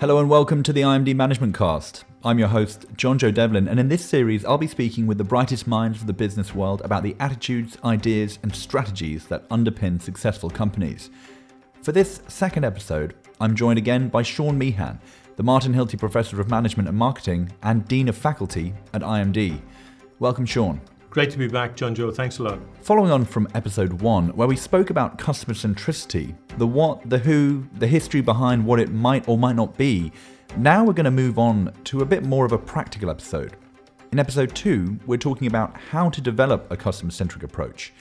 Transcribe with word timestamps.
Hello 0.00 0.18
and 0.18 0.30
welcome 0.30 0.62
to 0.62 0.72
the 0.72 0.80
IMD 0.80 1.14
Management 1.14 1.54
Cast. 1.54 2.04
I'm 2.24 2.38
your 2.38 2.48
host, 2.48 2.86
JohnJo 2.94 3.34
Devlin, 3.34 3.68
and 3.68 3.78
in 3.78 3.90
this 3.90 4.02
series, 4.02 4.46
I'll 4.46 4.56
be 4.56 4.66
speaking 4.66 5.06
with 5.06 5.18
the 5.18 5.24
brightest 5.24 5.66
minds 5.66 6.00
of 6.00 6.06
the 6.06 6.14
business 6.14 6.54
world 6.54 6.80
about 6.80 7.02
the 7.02 7.14
attitudes, 7.20 7.76
ideas, 7.84 8.38
and 8.42 8.56
strategies 8.56 9.26
that 9.26 9.46
underpin 9.50 10.00
successful 10.00 10.48
companies. 10.48 11.10
For 11.82 11.92
this 11.92 12.22
second 12.28 12.64
episode, 12.64 13.14
I'm 13.42 13.54
joined 13.54 13.78
again 13.78 14.08
by 14.08 14.22
Sean 14.22 14.56
Meehan, 14.56 14.98
the 15.36 15.42
Martin 15.42 15.74
Hilti 15.74 15.98
Professor 15.98 16.40
of 16.40 16.48
Management 16.48 16.88
and 16.88 16.96
Marketing 16.96 17.52
and 17.62 17.86
Dean 17.86 18.08
of 18.08 18.16
Faculty 18.16 18.72
at 18.94 19.02
IMD. 19.02 19.60
Welcome, 20.18 20.46
Sean. 20.46 20.80
Great 21.10 21.28
to 21.30 21.38
be 21.38 21.48
back, 21.48 21.76
JohnJo. 21.76 22.14
Thanks 22.14 22.38
a 22.38 22.44
lot. 22.44 22.60
Following 22.82 23.10
on 23.10 23.24
from 23.24 23.48
episode 23.56 23.94
one, 23.94 24.28
where 24.36 24.46
we 24.46 24.54
spoke 24.54 24.90
about 24.90 25.18
customer 25.18 25.54
centricity, 25.54 26.36
the 26.56 26.68
what, 26.68 27.10
the 27.10 27.18
who, 27.18 27.66
the 27.78 27.86
history 27.88 28.20
behind 28.20 28.64
what 28.64 28.78
it 28.78 28.92
might 28.92 29.28
or 29.28 29.36
might 29.36 29.56
not 29.56 29.76
be, 29.76 30.12
now 30.56 30.84
we're 30.84 30.92
going 30.92 31.06
to 31.06 31.10
move 31.10 31.36
on 31.36 31.74
to 31.82 32.02
a 32.02 32.04
bit 32.04 32.22
more 32.22 32.44
of 32.44 32.52
a 32.52 32.58
practical 32.58 33.10
episode. 33.10 33.56
In 34.12 34.20
episode 34.20 34.54
two, 34.54 35.00
we're 35.04 35.16
talking 35.16 35.48
about 35.48 35.76
how 35.76 36.10
to 36.10 36.20
develop 36.20 36.70
a 36.70 36.76
customer 36.76 37.10
centric 37.10 37.42
approach. 37.42 37.92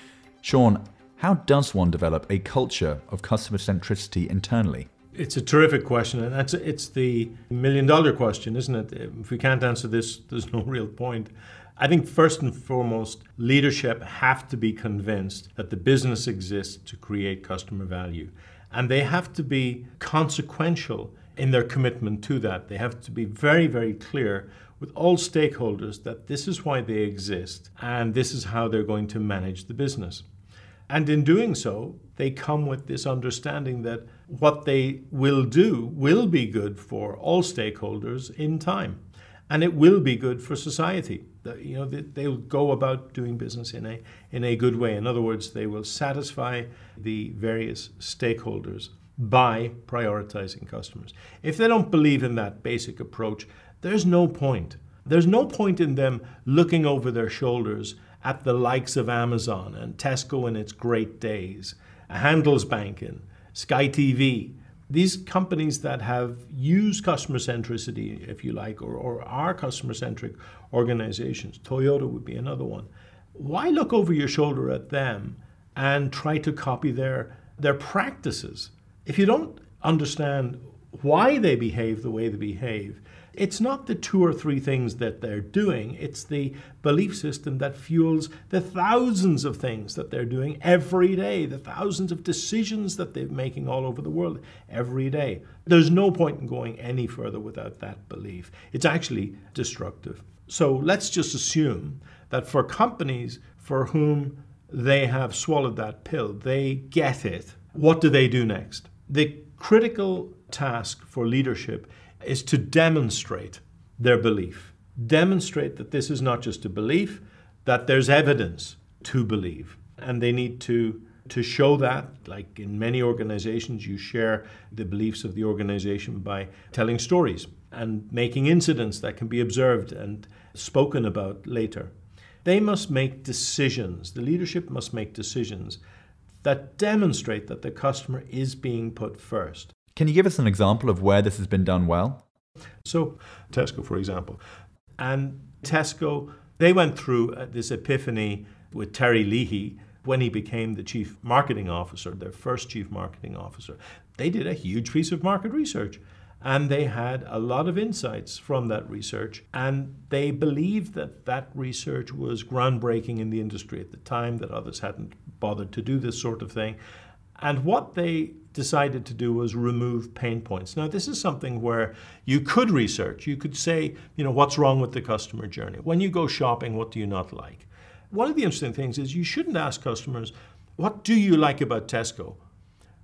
Sean, 0.42 0.84
how 1.16 1.34
does 1.34 1.74
one 1.74 1.90
develop 1.90 2.28
a 2.30 2.38
culture 2.38 3.02
of 3.10 3.24
customer 3.24 3.58
centricity 3.58 4.30
internally? 4.30 4.88
It's 5.16 5.36
a 5.36 5.42
terrific 5.42 5.84
question, 5.84 6.24
and 6.24 6.36
it's, 6.36 6.54
it's 6.54 6.88
the 6.88 7.32
million 7.50 7.88
dollar 7.88 8.14
question, 8.14 8.56
isn't 8.56 8.76
it? 8.76 8.94
If 9.20 9.32
we 9.32 9.40
can't 9.40 9.64
answer 9.64 9.88
this, 9.88 10.18
there's 10.30 10.54
no 10.54 10.62
real 10.66 10.86
point. 10.86 11.32
I 11.82 11.88
think 11.88 12.06
first 12.06 12.42
and 12.42 12.54
foremost, 12.54 13.24
leadership 13.38 14.04
have 14.04 14.50
to 14.50 14.58
be 14.58 14.74
convinced 14.74 15.48
that 15.56 15.70
the 15.70 15.78
business 15.78 16.28
exists 16.28 16.76
to 16.90 16.98
create 16.98 17.42
customer 17.42 17.86
value. 17.86 18.32
And 18.70 18.90
they 18.90 19.02
have 19.02 19.32
to 19.34 19.44
be 19.44 19.86
consequential 19.98 21.16
in 21.38 21.52
their 21.52 21.64
commitment 21.64 22.22
to 22.26 22.38
that. 22.40 22.68
They 22.68 22.76
have 22.76 23.00
to 23.04 23.12
be 23.12 23.24
very, 23.24 23.66
very 23.66 23.94
clear 23.94 24.52
with 24.82 24.92
all 24.94 25.16
stakeholders 25.16 26.04
that 26.04 26.28
this 26.28 26.50
is 26.50 26.66
why 26.66 26.82
they 26.82 26.98
exist 26.98 27.70
and 27.82 28.14
this 28.14 28.34
is 28.34 28.44
how 28.46 28.68
they're 28.68 28.84
going 28.84 29.08
to 29.08 29.20
manage 29.20 29.66
the 29.66 29.74
business. 29.74 30.24
And 30.90 31.08
in 31.08 31.24
doing 31.24 31.56
so, 31.56 31.96
they 32.18 32.30
come 32.30 32.66
with 32.66 32.88
this 32.88 33.06
understanding 33.06 33.84
that 33.84 34.02
what 34.28 34.66
they 34.66 35.02
will 35.12 35.46
do 35.46 35.90
will 35.94 36.28
be 36.28 36.46
good 36.46 36.78
for 36.78 37.16
all 37.16 37.42
stakeholders 37.42 38.36
in 38.36 38.60
time 38.60 39.00
and 39.50 39.64
it 39.64 39.74
will 39.74 40.00
be 40.00 40.16
good 40.16 40.42
for 40.42 40.56
society. 40.56 41.26
You 41.58 41.76
know, 41.76 41.86
they'll 41.86 42.38
go 42.38 42.72
about 42.72 43.14
doing 43.14 43.38
business 43.38 43.74
in 43.74 43.86
a 43.86 44.00
in 44.32 44.44
a 44.44 44.56
good 44.56 44.76
way. 44.76 44.96
In 44.96 45.08
other 45.08 45.22
words, 45.22 45.52
they 45.52 45.66
will 45.66 45.84
satisfy 45.84 46.66
the 46.98 47.30
various 47.36 47.90
stakeholders 48.00 48.90
by 49.18 49.72
prioritizing 49.86 50.68
customers. 50.68 51.14
If 51.44 51.58
they 51.58 51.68
don't 51.68 51.92
believe 51.92 52.24
in 52.24 52.36
that 52.36 52.64
basic 52.64 53.00
approach, 53.00 53.48
there's 53.82 54.06
no 54.06 54.28
point. 54.28 54.78
There's 55.06 55.28
no 55.28 55.46
point 55.46 55.80
in 55.80 55.96
them 55.96 56.22
looking 56.46 56.86
over 56.86 57.12
their 57.12 57.30
shoulders 57.30 57.96
at 58.24 58.44
the 58.44 58.54
likes 58.54 58.96
of 58.96 59.10
Amazon 59.10 59.76
and 59.76 59.98
Tesco 59.98 60.48
in 60.48 60.56
its 60.56 60.72
great 60.72 61.20
days, 61.20 61.76
Handelsbanken, 62.10 63.22
Sky 63.54 63.88
TV, 63.88 64.54
these 64.90 65.18
companies 65.18 65.82
that 65.82 66.02
have 66.02 66.38
used 66.52 67.04
customer 67.04 67.38
centricity, 67.38 68.28
if 68.28 68.44
you 68.44 68.54
like, 68.54 68.82
or, 68.82 68.96
or 68.96 69.22
are 69.24 69.54
customer 69.54 69.94
centric 69.94 70.34
organizations, 70.74 71.60
Toyota 71.60 72.10
would 72.10 72.26
be 72.26 72.36
another 72.36 72.64
one. 72.64 72.88
Why 73.34 73.70
look 73.70 73.94
over 73.94 74.12
your 74.12 74.28
shoulder 74.28 74.72
at 74.72 74.90
them 74.90 75.38
and 75.76 76.12
try 76.12 76.40
to 76.40 76.52
copy 76.52 76.92
their, 76.92 77.38
their 77.58 77.76
practices? 77.76 78.72
If 79.06 79.20
you 79.20 79.28
don't 79.28 79.60
understand 79.84 80.60
why 81.04 81.38
they 81.38 81.56
behave 81.56 82.02
the 82.02 82.12
way 82.12 82.28
they 82.28 82.38
behave, 82.38 83.00
it's 83.34 83.62
not 83.62 83.88
the 83.88 83.96
two 83.96 84.24
or 84.24 84.34
three 84.34 84.60
things 84.60 84.96
that 84.96 85.22
they're 85.22 85.42
doing, 85.42 85.96
it's 85.96 86.24
the 86.24 86.54
belief 86.82 87.16
system 87.16 87.58
that 87.60 87.78
fuels 87.78 88.30
the 88.50 88.62
thousands 88.62 89.46
of 89.46 89.58
things 89.58 89.96
that 89.96 90.12
they're 90.12 90.26
doing 90.26 90.58
every 90.62 91.16
day, 91.16 91.46
the 91.46 91.58
thousands 91.58 92.12
of 92.12 92.24
decisions 92.24 92.98
that 92.98 93.14
they're 93.14 93.28
making 93.28 93.68
all 93.68 93.86
over 93.86 94.02
the 94.02 94.10
world 94.10 94.40
every 94.70 95.10
day. 95.10 95.42
There's 95.66 95.92
no 95.92 96.12
point 96.12 96.40
in 96.40 96.48
going 96.48 96.80
any 96.80 97.08
further 97.08 97.40
without 97.40 97.80
that 97.80 98.10
belief. 98.10 98.52
It's 98.74 98.86
actually 98.86 99.36
destructive. 99.54 100.24
So 100.48 100.74
let's 100.74 101.10
just 101.10 101.36
assume 101.36 102.02
that 102.30 102.48
for 102.48 102.64
companies 102.64 103.40
for 103.58 103.86
whom 103.86 104.44
they 104.72 105.08
have 105.08 105.36
swallowed 105.36 105.76
that 105.78 106.04
pill, 106.04 106.34
they 106.34 106.76
get 106.76 107.26
it. 107.26 107.54
What 107.74 108.02
do 108.02 108.10
they 108.10 108.28
do 108.28 108.46
next? 108.46 108.90
The 109.08 109.38
critical 109.58 110.34
task 110.52 111.06
for 111.06 111.28
leadership 111.28 111.92
is 112.26 112.44
to 112.44 112.58
demonstrate 112.58 113.60
their 113.98 114.18
belief. 114.18 114.74
Demonstrate 115.06 115.78
that 115.78 115.92
this 115.92 116.10
is 116.10 116.22
not 116.22 116.42
just 116.42 116.66
a 116.66 116.70
belief, 116.70 117.22
that 117.66 117.88
there's 117.88 118.10
evidence 118.10 118.76
to 119.04 119.24
believe. 119.24 119.78
And 119.98 120.22
they 120.22 120.32
need 120.32 120.60
to, 120.62 121.02
to 121.30 121.44
show 121.44 121.78
that, 121.78 122.10
like 122.28 122.60
in 122.60 122.80
many 122.80 123.02
organizations, 123.02 123.86
you 123.86 123.98
share 123.98 124.46
the 124.72 124.86
beliefs 124.86 125.24
of 125.24 125.36
the 125.36 125.44
organization 125.44 126.20
by 126.20 126.48
telling 126.72 127.00
stories 127.00 127.48
and 127.72 128.12
making 128.12 128.48
incidents 128.48 129.00
that 129.00 129.18
can 129.18 129.28
be 129.28 129.40
observed 129.40 129.92
and 129.92 130.28
spoken 130.54 131.06
about 131.06 131.46
later. 131.46 131.92
They 132.44 132.60
must 132.60 132.90
make 132.90 133.24
decisions, 133.24 134.14
the 134.14 134.22
leadership 134.22 134.70
must 134.70 134.94
make 134.94 135.14
decisions 135.14 135.80
that 136.44 136.78
demonstrate 136.78 137.48
that 137.48 137.62
the 137.62 137.72
customer 137.72 138.24
is 138.30 138.56
being 138.56 138.92
put 138.92 139.20
first. 139.20 139.74
Can 140.00 140.08
you 140.08 140.14
give 140.14 140.26
us 140.26 140.40
an 140.40 140.48
example 140.48 140.90
of 140.90 141.02
where 141.02 141.22
this 141.22 141.40
has 141.40 141.48
been 141.48 141.66
done 141.66 141.86
well? 141.86 142.26
So, 142.86 143.20
Tesco, 143.52 143.84
for 143.84 143.98
example. 143.98 144.40
And 144.98 145.42
Tesco, 145.62 146.32
they 146.58 146.72
went 146.72 146.98
through 146.98 147.34
uh, 147.34 147.48
this 147.52 147.70
epiphany 147.70 148.46
with 148.72 148.94
Terry 148.94 149.26
Leahy 149.26 149.78
when 150.06 150.22
he 150.22 150.30
became 150.30 150.76
the 150.76 150.84
chief 150.84 151.18
marketing 151.22 151.68
officer, 151.68 152.12
their 152.12 152.32
first 152.32 152.70
chief 152.70 152.90
marketing 152.90 153.36
officer. 153.36 153.78
They 154.16 154.30
did 154.30 154.48
a 154.48 154.54
huge 154.54 154.94
piece 154.94 155.12
of 155.12 155.22
market 155.22 155.52
research 155.52 156.00
and 156.42 156.70
they 156.70 156.86
had 156.86 157.26
a 157.28 157.38
lot 157.38 157.68
of 157.68 157.78
insights 157.78 158.38
from 158.38 158.70
that 158.70 158.90
research 158.90 159.44
and 159.54 159.98
they 160.08 160.32
believed 160.32 160.94
that 160.94 161.26
that 161.26 161.50
research 161.54 162.14
was 162.14 162.46
groundbreaking 162.46 163.20
in 163.20 163.32
the 163.32 163.42
industry 163.42 163.82
at 163.82 163.92
the 163.92 163.98
time 163.98 164.38
that 164.38 164.50
others 164.50 164.80
hadn't 164.80 165.12
bothered 165.42 165.74
to 165.74 165.82
do 165.82 166.00
this 166.00 166.22
sort 166.22 166.42
of 166.42 166.54
thing 166.54 166.78
and 167.42 167.64
what 167.64 167.96
they 167.96 168.34
decided 168.54 169.06
to 169.06 169.14
do 169.14 169.32
was 169.32 169.56
remove 169.56 170.14
pain 170.14 170.42
points. 170.42 170.76
Now, 170.76 170.88
this 170.88 171.08
is 171.08 171.22
something 171.22 171.62
where 171.62 171.96
you 172.26 172.42
could 172.42 172.72
research. 172.72 173.28
You 173.28 173.38
could 173.38 173.56
say, 173.56 173.96
you 174.16 174.24
know, 174.24 174.32
what's 174.32 174.58
wrong 174.58 174.80
with 174.80 174.92
the 174.92 175.02
customer 175.02 175.48
journey? 175.48 175.80
When 175.84 176.02
you 176.02 176.10
go 176.10 176.28
shopping, 176.28 176.76
what 176.76 176.92
do 176.92 177.00
you 177.00 177.08
not 177.08 177.32
like? 177.32 177.68
One 178.10 178.30
of 178.30 178.36
the 178.36 178.44
interesting 178.44 178.74
things 178.74 178.98
is 178.98 179.16
you 179.16 179.24
shouldn't 179.24 179.56
ask 179.56 179.84
customers, 179.84 180.34
what 180.76 181.04
do 181.04 181.14
you 181.14 181.38
like 181.38 181.62
about 181.62 181.88
Tesco? 181.88 182.36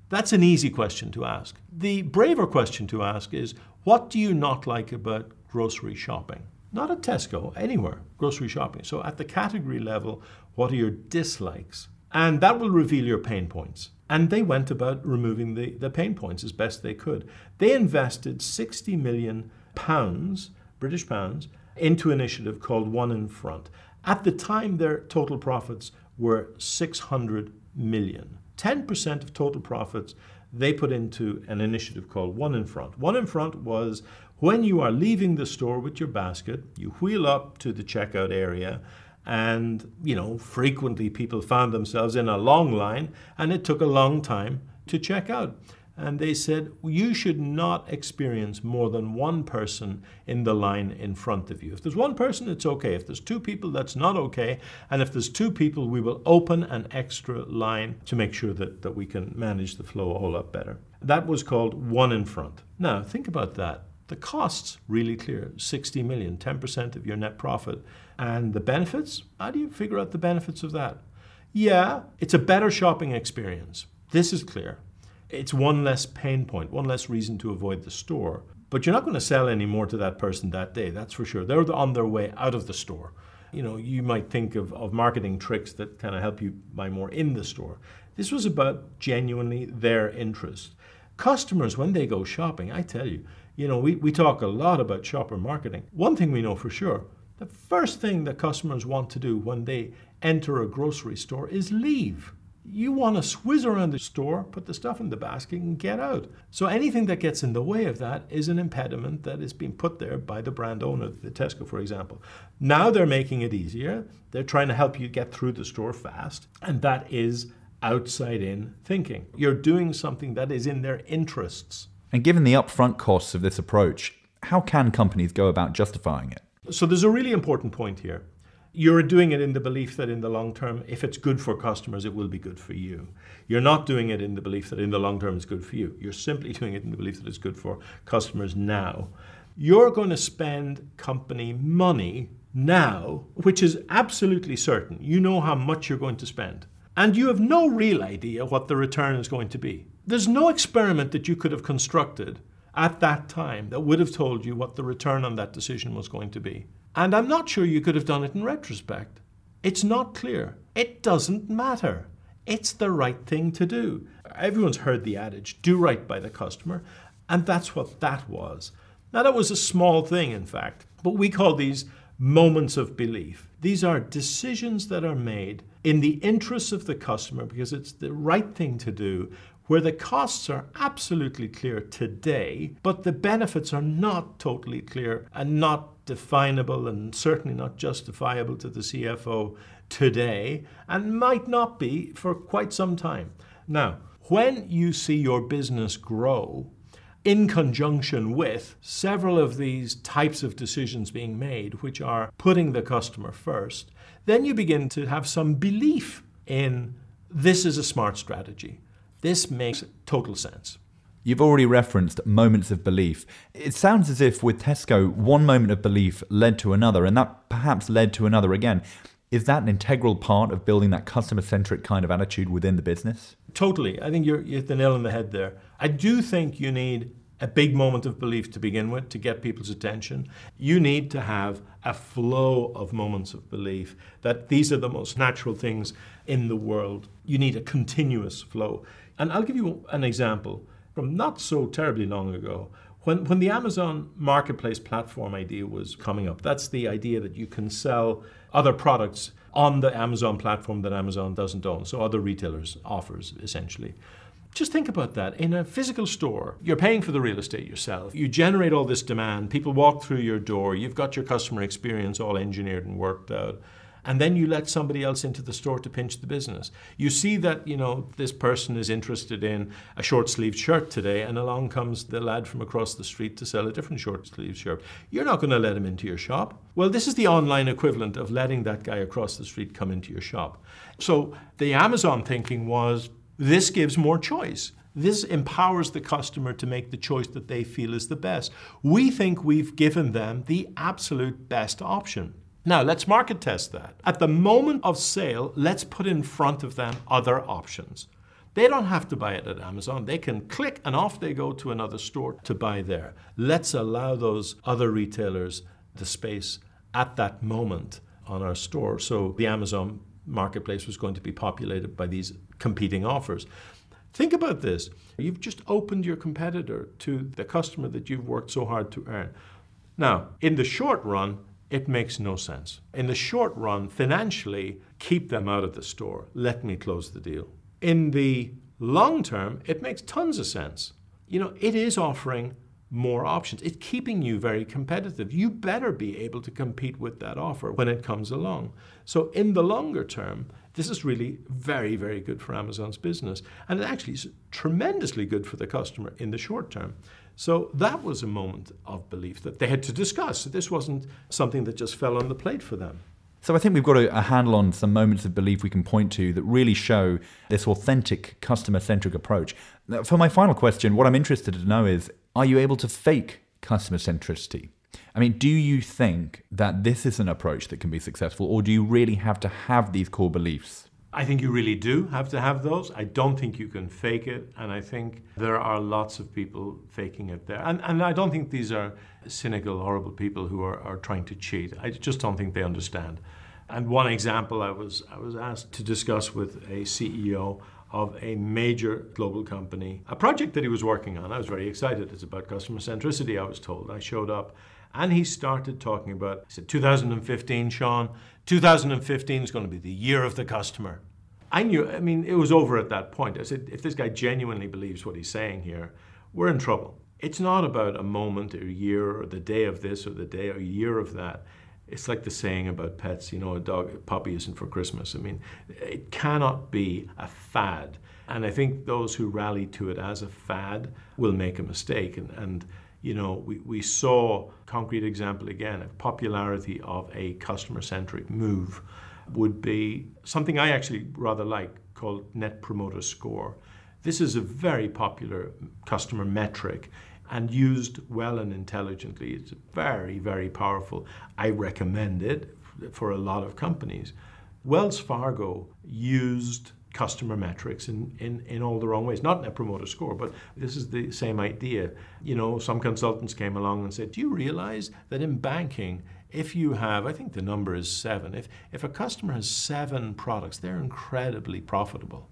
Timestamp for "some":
192.73-192.95, 205.27-205.55, 354.71-354.91, 452.57-452.79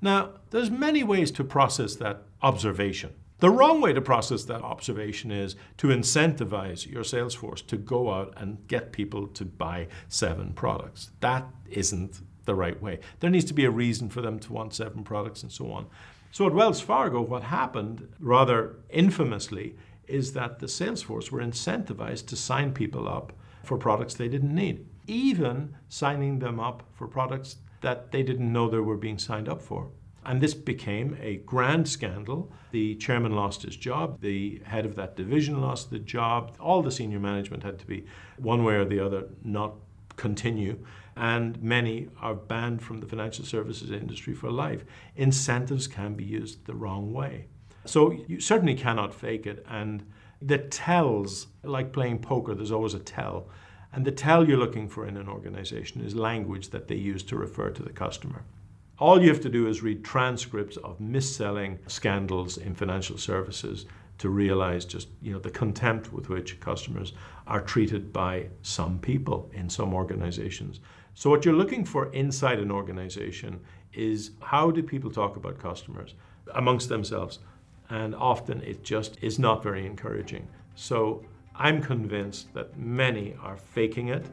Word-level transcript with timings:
Now, 0.00 0.32
there's 0.50 0.70
many 0.70 1.04
ways 1.04 1.30
to 1.32 1.44
process 1.44 1.94
that 1.96 2.24
observation. 2.42 3.14
The 3.38 3.50
wrong 3.50 3.80
way 3.80 3.92
to 3.92 4.00
process 4.00 4.44
that 4.44 4.62
observation 4.62 5.30
is 5.30 5.56
to 5.78 5.88
incentivize 5.88 6.88
your 6.88 7.04
sales 7.04 7.34
force 7.34 7.62
to 7.62 7.76
go 7.76 8.12
out 8.12 8.34
and 8.36 8.66
get 8.68 8.92
people 8.92 9.26
to 9.28 9.44
buy 9.44 9.88
seven 10.08 10.52
products. 10.52 11.10
That 11.20 11.48
isn't 11.68 12.20
the 12.44 12.54
right 12.54 12.80
way. 12.80 12.98
There 13.20 13.30
needs 13.30 13.44
to 13.46 13.54
be 13.54 13.64
a 13.64 13.70
reason 13.70 14.08
for 14.08 14.20
them 14.20 14.38
to 14.40 14.52
want 14.52 14.74
seven 14.74 15.04
products 15.04 15.42
and 15.42 15.52
so 15.52 15.70
on. 15.72 15.86
So 16.30 16.46
at 16.46 16.54
Wells 16.54 16.80
Fargo, 16.80 17.20
what 17.20 17.42
happened 17.44 18.08
rather 18.18 18.76
infamously 18.90 19.76
is 20.06 20.32
that 20.32 20.58
the 20.58 20.68
sales 20.68 21.02
force 21.02 21.30
were 21.30 21.40
incentivized 21.40 22.26
to 22.26 22.36
sign 22.36 22.72
people 22.72 23.08
up 23.08 23.32
for 23.62 23.76
products 23.76 24.14
they 24.14 24.28
didn't 24.28 24.54
need, 24.54 24.86
even 25.06 25.74
signing 25.88 26.38
them 26.38 26.58
up 26.58 26.82
for 26.94 27.06
products 27.06 27.56
that 27.82 28.12
they 28.12 28.22
didn't 28.22 28.52
know 28.52 28.68
they 28.68 28.78
were 28.78 28.96
being 28.96 29.18
signed 29.18 29.48
up 29.48 29.60
for. 29.60 29.90
And 30.24 30.40
this 30.40 30.54
became 30.54 31.18
a 31.20 31.36
grand 31.38 31.88
scandal. 31.88 32.52
The 32.70 32.94
chairman 32.94 33.34
lost 33.34 33.62
his 33.62 33.76
job, 33.76 34.20
the 34.20 34.62
head 34.64 34.86
of 34.86 34.94
that 34.94 35.16
division 35.16 35.60
lost 35.60 35.90
the 35.90 35.98
job, 35.98 36.56
all 36.60 36.80
the 36.80 36.92
senior 36.92 37.18
management 37.18 37.64
had 37.64 37.78
to 37.80 37.86
be, 37.86 38.06
one 38.38 38.64
way 38.64 38.74
or 38.74 38.84
the 38.84 39.00
other, 39.00 39.26
not 39.42 39.74
continue 40.16 40.78
and 41.16 41.62
many 41.62 42.08
are 42.20 42.34
banned 42.34 42.82
from 42.82 43.00
the 43.00 43.06
financial 43.06 43.44
services 43.44 43.90
industry 43.90 44.34
for 44.34 44.50
life. 44.50 44.84
Incentives 45.16 45.86
can 45.86 46.14
be 46.14 46.24
used 46.24 46.64
the 46.66 46.74
wrong 46.74 47.12
way. 47.12 47.46
So 47.84 48.12
you 48.12 48.40
certainly 48.40 48.74
cannot 48.74 49.14
fake 49.14 49.46
it. 49.46 49.64
And 49.68 50.04
the 50.40 50.58
tells, 50.58 51.48
like 51.62 51.92
playing 51.92 52.20
poker, 52.20 52.54
there's 52.54 52.72
always 52.72 52.94
a 52.94 52.98
tell. 52.98 53.48
And 53.92 54.04
the 54.04 54.12
tell 54.12 54.48
you're 54.48 54.56
looking 54.58 54.88
for 54.88 55.06
in 55.06 55.16
an 55.16 55.28
organization 55.28 56.02
is 56.02 56.14
language 56.14 56.70
that 56.70 56.88
they 56.88 56.94
use 56.94 57.22
to 57.24 57.36
refer 57.36 57.70
to 57.70 57.82
the 57.82 57.92
customer. 57.92 58.44
All 58.98 59.20
you 59.20 59.28
have 59.28 59.40
to 59.40 59.48
do 59.50 59.66
is 59.66 59.82
read 59.82 60.04
transcripts 60.04 60.76
of 60.78 61.00
mis-selling 61.00 61.78
scandals 61.88 62.56
in 62.56 62.74
financial 62.74 63.18
services 63.18 63.84
to 64.22 64.30
realize 64.30 64.84
just 64.84 65.08
you 65.20 65.32
know 65.32 65.40
the 65.40 65.50
contempt 65.50 66.12
with 66.12 66.28
which 66.28 66.60
customers 66.60 67.12
are 67.48 67.60
treated 67.60 68.12
by 68.12 68.46
some 68.62 68.96
people 69.00 69.50
in 69.52 69.68
some 69.68 69.92
organizations. 69.92 70.78
So, 71.14 71.28
what 71.28 71.44
you're 71.44 71.56
looking 71.62 71.84
for 71.84 72.12
inside 72.12 72.60
an 72.60 72.70
organization 72.70 73.58
is 73.92 74.30
how 74.40 74.70
do 74.70 74.80
people 74.80 75.10
talk 75.10 75.34
about 75.34 75.58
customers 75.58 76.14
amongst 76.54 76.88
themselves? 76.88 77.40
And 77.90 78.14
often 78.14 78.62
it 78.62 78.84
just 78.84 79.18
is 79.20 79.40
not 79.40 79.60
very 79.60 79.84
encouraging. 79.86 80.46
So, 80.76 81.24
I'm 81.56 81.82
convinced 81.82 82.54
that 82.54 82.78
many 82.78 83.34
are 83.42 83.56
faking 83.56 84.06
it, 84.08 84.26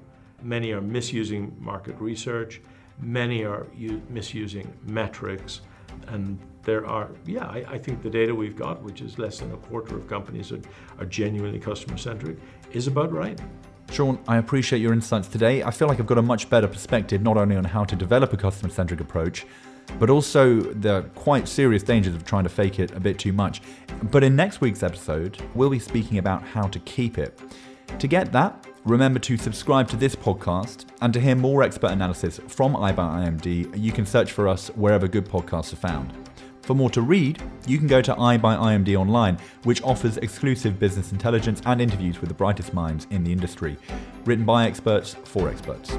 many 0.44 0.72
are 0.72 0.82
misusing 0.82 1.58
market 1.60 1.96
research, 2.00 2.62
many 3.00 3.44
are 3.44 3.66
u- 3.76 4.04
misusing 4.08 4.72
metrics, 4.86 5.62
and 6.10 6.38
there 6.64 6.86
are, 6.86 7.10
yeah, 7.26 7.46
I, 7.46 7.66
I, 7.68 7.78
think 7.78 8.04
the 8.04 8.10
data 8.10 8.36
we've 8.36 8.56
got, 8.56 8.82
which 8.84 9.02
is 9.02 9.18
less 9.18 9.40
than 9.40 9.52
a 9.54 9.58
quarter 9.58 9.98
of 9.98 10.08
companies 10.08 10.50
that 10.50 10.66
are 11.00 11.06
genuinely 11.06 11.60
customer 11.60 11.98
centric, 11.98 12.38
is 12.72 12.88
about 12.88 13.12
right. 13.12 13.40
Sean, 13.92 14.20
I 14.28 14.38
appreciate 14.38 14.80
your 14.80 14.94
insights 14.94 15.28
today. 15.28 15.64
I 15.64 15.72
feel 15.72 15.88
like 15.88 16.00
I've 16.00 16.06
got 16.06 16.20
a 16.20 16.24
much 16.24 16.50
better 16.50 16.68
perspective 16.68 17.22
not 17.22 17.38
only 17.38 17.56
on 17.56 17.64
how 17.64 17.84
to 17.86 17.96
develop 17.96 18.34
a 18.34 18.38
customer 18.38 18.72
centric 18.72 19.00
approach, 19.00 19.46
but 19.98 20.10
also 20.10 20.60
the 20.60 21.04
quite 21.16 21.48
serious 21.48 21.82
dangers 21.82 22.14
of 22.14 22.24
trying 22.26 22.44
to 22.44 22.50
fake 22.50 22.80
it 22.80 22.92
a 22.92 23.00
bit 23.00 23.18
too 23.18 23.34
much. 23.34 23.62
But 24.12 24.24
in 24.24 24.36
next 24.36 24.62
week's 24.62 24.84
episode, 24.84 25.42
we'll 25.56 25.72
be 25.72 25.80
speaking 25.80 26.20
about 26.20 26.44
how 26.44 26.68
to 26.68 26.80
keep 26.80 27.18
it. 27.18 27.40
To 27.98 28.08
get 28.08 28.32
that, 28.34 28.68
remember 28.86 29.20
to 29.20 29.38
subscribe 29.38 29.88
to 29.90 29.96
this 29.96 30.16
podcast 30.16 30.86
and 31.02 31.12
to 31.14 31.20
hear 31.20 31.36
more 31.36 31.64
expert 31.64 31.92
analysis 31.92 32.40
from 32.48 32.76
I 32.76 32.92
by 32.92 33.26
IMD, 33.26 33.76
you 33.76 33.92
can 33.92 34.06
search 34.06 34.32
for 34.32 34.48
us 34.48 34.68
wherever 34.76 35.08
good 35.08 35.26
podcasts 35.26 35.74
are 35.74 35.78
found. 35.78 36.29
For 36.70 36.76
more 36.76 36.92
to 36.92 37.02
read, 37.02 37.42
you 37.66 37.80
can 37.80 37.88
go 37.88 38.00
to 38.00 38.16
I 38.20 38.38
by 38.38 38.56
IMD 38.56 38.96
Online, 38.96 39.40
which 39.64 39.82
offers 39.82 40.18
exclusive 40.18 40.78
business 40.78 41.12
intelligence 41.12 41.64
and 41.66 41.82
interviews 41.82 42.22
with 42.22 42.28
the 42.28 42.36
brightest 42.36 42.76
minds 42.76 43.08
in 43.10 43.24
the 43.24 43.32
industry, 43.32 43.76
written 44.24 44.46
by 44.46 44.68
experts 44.68 45.16
for 45.24 45.50
experts. 45.50 45.98